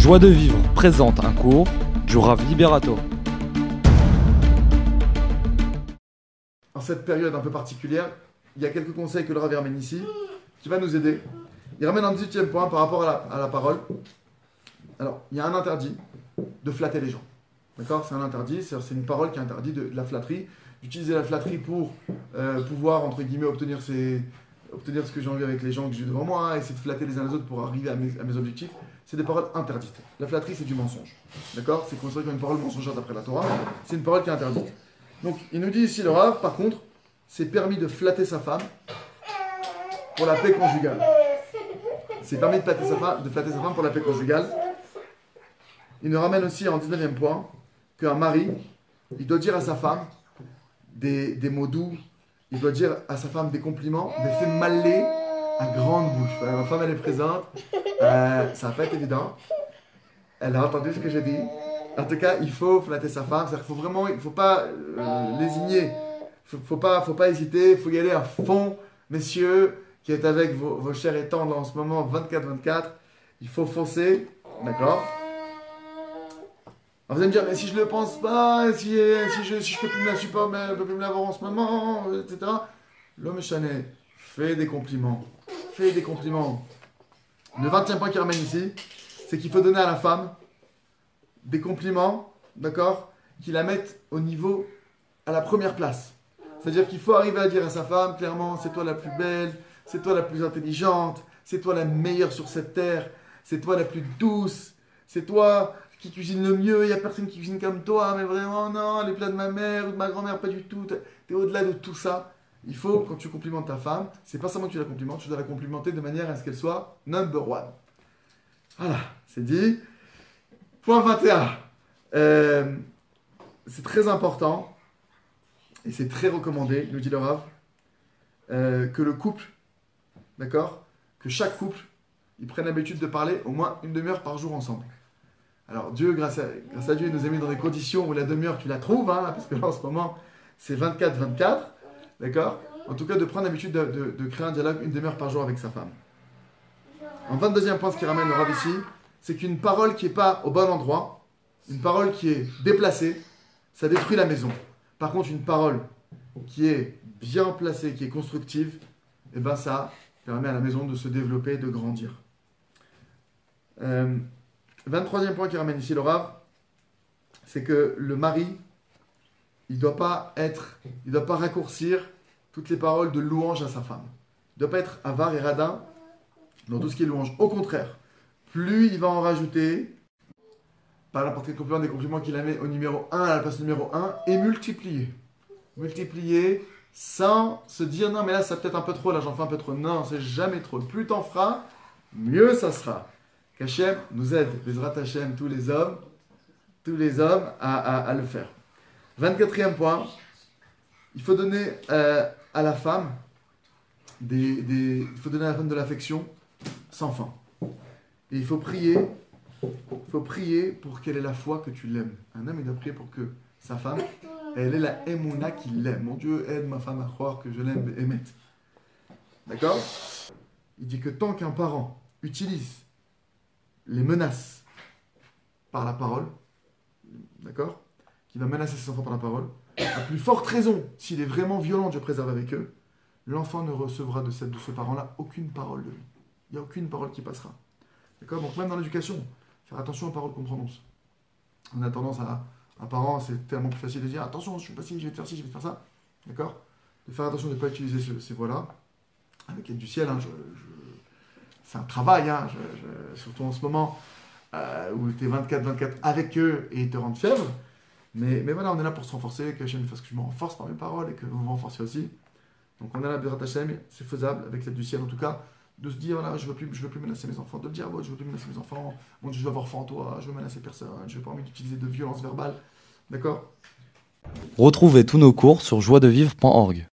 [0.00, 1.68] Joie de vivre présente un cours
[2.06, 2.96] du Rav Liberato.
[6.72, 8.08] En cette période un peu particulière,
[8.56, 10.00] il y a quelques conseils que le Rav ramène ici
[10.62, 11.20] qui va nous aider.
[11.78, 13.76] Il ramène un 18e point par rapport à la, parole.
[14.98, 15.94] Alors, il y a un interdit
[16.64, 17.22] de flatter les gens.
[17.76, 18.06] D'accord?
[18.08, 20.46] C'est un interdit, c'est une parole qui est interdite de, la flatterie.
[20.82, 21.92] D'utiliser la flatterie pour
[22.38, 24.22] euh, pouvoir, entre guillemets, obtenir, ses-
[24.72, 27.04] obtenir ce que j'ai envie avec les gens que j'ai devant moi, essayer de flatter
[27.04, 28.70] les uns les autres pour arriver à mes objectifs.
[29.10, 29.96] C'est des paroles interdites.
[30.20, 31.16] La flatterie, c'est du mensonge.
[31.56, 33.44] D'accord C'est considéré comme une parole mensongère d'après la Torah.
[33.84, 34.72] C'est une parole qui est interdite.
[35.24, 36.76] Donc, il nous dit ici, le Rav, par contre,
[37.26, 38.60] c'est permis de flatter sa femme
[40.16, 41.00] pour la paix conjugale.
[42.22, 44.48] C'est permis de flatter, sa femme, pour la paix conjugale.
[46.04, 47.48] Il nous ramène aussi en 19e point
[47.98, 48.46] qu'un mari,
[49.18, 50.06] il doit dire à sa femme
[50.94, 51.98] des, des mots doux,
[52.52, 55.04] il doit dire à sa femme des compliments, des faits malais
[55.58, 56.40] à grande bouche.
[56.42, 57.42] Ma femme, elle est présente,
[58.00, 59.36] Euh, ça va pas être évident.
[60.40, 61.38] Elle a entendu ce que j'ai dit.
[61.98, 63.48] En tout cas, il faut flatter sa femme.
[63.48, 65.90] Qu'il faut vraiment, il faut pas euh, lésigner.
[66.44, 67.72] Faut, faut pas, faut pas hésiter.
[67.72, 68.76] Il faut y aller à fond,
[69.10, 72.84] messieurs, qui êtes avec vos, vos chers et tendres en ce moment, 24-24.
[73.42, 74.28] Il faut foncer,
[74.64, 75.02] d'accord
[77.12, 79.80] vous allez me dire, mais si je le pense pas, si, si je, si je
[79.80, 82.52] peux plus me la supporter, mais je peux plus me l'avoir en ce moment, etc.
[83.18, 83.84] L'homme chané,
[84.16, 85.24] fais des compliments.
[85.72, 86.64] Fais des compliments.
[87.62, 88.72] Le 20e point qu'il ramène ici,
[89.28, 90.30] c'est qu'il faut donner à la femme
[91.44, 94.66] des compliments, d'accord Qui la mettent au niveau,
[95.26, 96.14] à la première place.
[96.60, 99.52] C'est-à-dire qu'il faut arriver à dire à sa femme, clairement, c'est toi la plus belle,
[99.84, 103.10] c'est toi la plus intelligente, c'est toi la meilleure sur cette terre,
[103.44, 104.72] c'est toi la plus douce,
[105.06, 108.24] c'est toi qui cuisine le mieux, il n'y a personne qui cuisine comme toi, mais
[108.24, 110.86] vraiment, non, les plats de ma mère ou de ma grand-mère, pas du tout,
[111.26, 112.32] t'es au-delà de tout ça.
[112.66, 115.28] Il faut, quand tu complimentes ta femme, c'est pas seulement que tu la complimentes, tu
[115.28, 117.64] dois la complimenter de manière à ce qu'elle soit number one.
[118.78, 119.78] Voilà, c'est dit.
[120.82, 121.56] Point 21.
[122.14, 122.76] Euh,
[123.66, 124.76] c'est très important
[125.84, 127.40] et c'est très recommandé, nous dit le Rav,
[128.50, 129.44] euh, que le couple,
[130.38, 130.84] d'accord
[131.20, 131.78] Que chaque couple,
[132.40, 134.84] ils prennent l'habitude de parler au moins une demi-heure par jour ensemble.
[135.68, 138.58] Alors Dieu, grâce à, Dieu, il nous a mis dans des conditions où la demi-heure,
[138.58, 140.18] tu la trouves, hein, parce que là, en ce moment,
[140.58, 141.60] c'est 24-24,
[142.20, 142.60] d'accord?
[142.88, 145.58] En tout cas, de prendre l'habitude de, créer un dialogue une demi-heure par jour avec
[145.58, 145.90] sa femme.
[147.28, 148.74] En 22e point, ce qui ramène le ici,
[149.20, 151.24] c'est qu'une parole qui n'est pas au bon endroit,
[151.68, 153.20] une parole qui est déplacée,
[153.74, 154.50] ça détruit la maison.
[154.98, 155.80] Par contre, une parole
[156.46, 158.78] qui est bien placée, qui est constructive,
[159.34, 159.92] eh ben ça
[160.24, 162.20] permet à la maison de se développer, de grandir.
[163.82, 164.16] Euh,
[164.90, 166.02] 23e point qui ramène ici le
[167.46, 168.46] c'est que le mari,
[169.70, 172.00] il ne doit pas être, il doit pas raccourcir
[172.52, 174.02] toutes les paroles de louange à sa femme.
[174.56, 175.80] Il ne doit pas être avare et radin
[176.68, 177.36] dans tout ce qui est louange.
[177.38, 177.96] Au contraire,
[178.52, 179.94] plus il va en rajouter,
[181.12, 183.60] par n'importe quel compliment, des compliments qu'il a mis au numéro 1 à la place
[183.60, 185.08] numéro 1, et multiplier.
[185.76, 189.44] Multiplier sans se dire non mais là ça peut-être un peu trop, là j'en fais
[189.44, 189.72] un peu trop.
[189.72, 190.80] Non, c'est jamais trop.
[190.80, 191.62] Plus t'en feras,
[192.12, 193.06] mieux ça sera.
[193.56, 195.98] Qu'Hachem nous aide, les Hachem, tous les hommes,
[196.82, 198.48] tous les hommes à le faire.
[199.20, 200.06] 24e point,
[201.14, 203.12] il faut donner euh, à la femme
[204.20, 206.26] des, des- il faut donner à la femme de l'affection
[206.90, 207.32] sans fin.
[208.32, 208.96] Et il faut prier,
[209.62, 212.14] il faut prier pour qu'elle ait la foi que tu l'aimes.
[212.34, 213.98] Un homme, il doit prier pour que sa femme,
[214.56, 216.04] elle ait la émouna qui l'aime.
[216.04, 218.24] Mon Dieu, aide ma femme à croire que je l'aime et m'aime.
[219.46, 219.78] D'accord?
[220.78, 222.76] Il dit que tant qu'un parent utilise
[223.86, 224.62] les menaces
[225.72, 226.26] par la parole,
[227.40, 227.80] d'accord?
[228.32, 229.48] Qui va menacer ses enfants par la parole,
[229.78, 232.74] à plus forte raison, s'il est vraiment violent, Dieu préserve avec eux,
[233.26, 235.98] l'enfant ne recevra de, cette, de ce parent-là aucune parole de lui.
[236.50, 237.52] Il n'y a aucune parole qui passera.
[238.20, 238.40] D'accord?
[238.40, 239.24] Donc même dans l'éducation,
[239.66, 240.80] faire attention aux paroles qu'on prononce.
[241.76, 242.44] On a tendance à,
[242.80, 245.10] un parent, c'est tellement plus facile de dire attention, je suis pas ci, je vais
[245.10, 245.82] te faire ci, je vais te faire ça.
[246.26, 246.56] D'accord?
[247.08, 248.66] De faire attention de ne pas utiliser ce- ces voix-là.
[249.48, 250.18] Avec l'aide du ciel, hein,
[251.64, 252.46] c'est un travail, hein,
[253.14, 253.98] surtout en ce moment
[254.54, 257.44] euh, où tu es 24-24 avec eux et ils te rendent fièvre.
[258.14, 260.20] Mais, mais voilà, on est là pour se renforcer, que Hachem fasse que je me
[260.20, 262.08] renforce par mes paroles et que vous vous renforciez aussi.
[262.80, 265.42] Donc on est là, Berat Hachem, c'est faisable avec l'aide du ciel en tout cas,
[265.78, 267.88] de se dire voilà, je veux plus, veux plus menacer mes enfants, de le dire
[267.92, 270.18] oh, je veux plus menacer mes enfants, mon Dieu, je veux avoir foi en toi,
[270.20, 272.54] je veux menacer personne, je veux pas envie d'utiliser de violence verbale,
[273.10, 273.52] d'accord?
[274.58, 276.86] Retrouvez tous nos cours sur joiedevivre.org.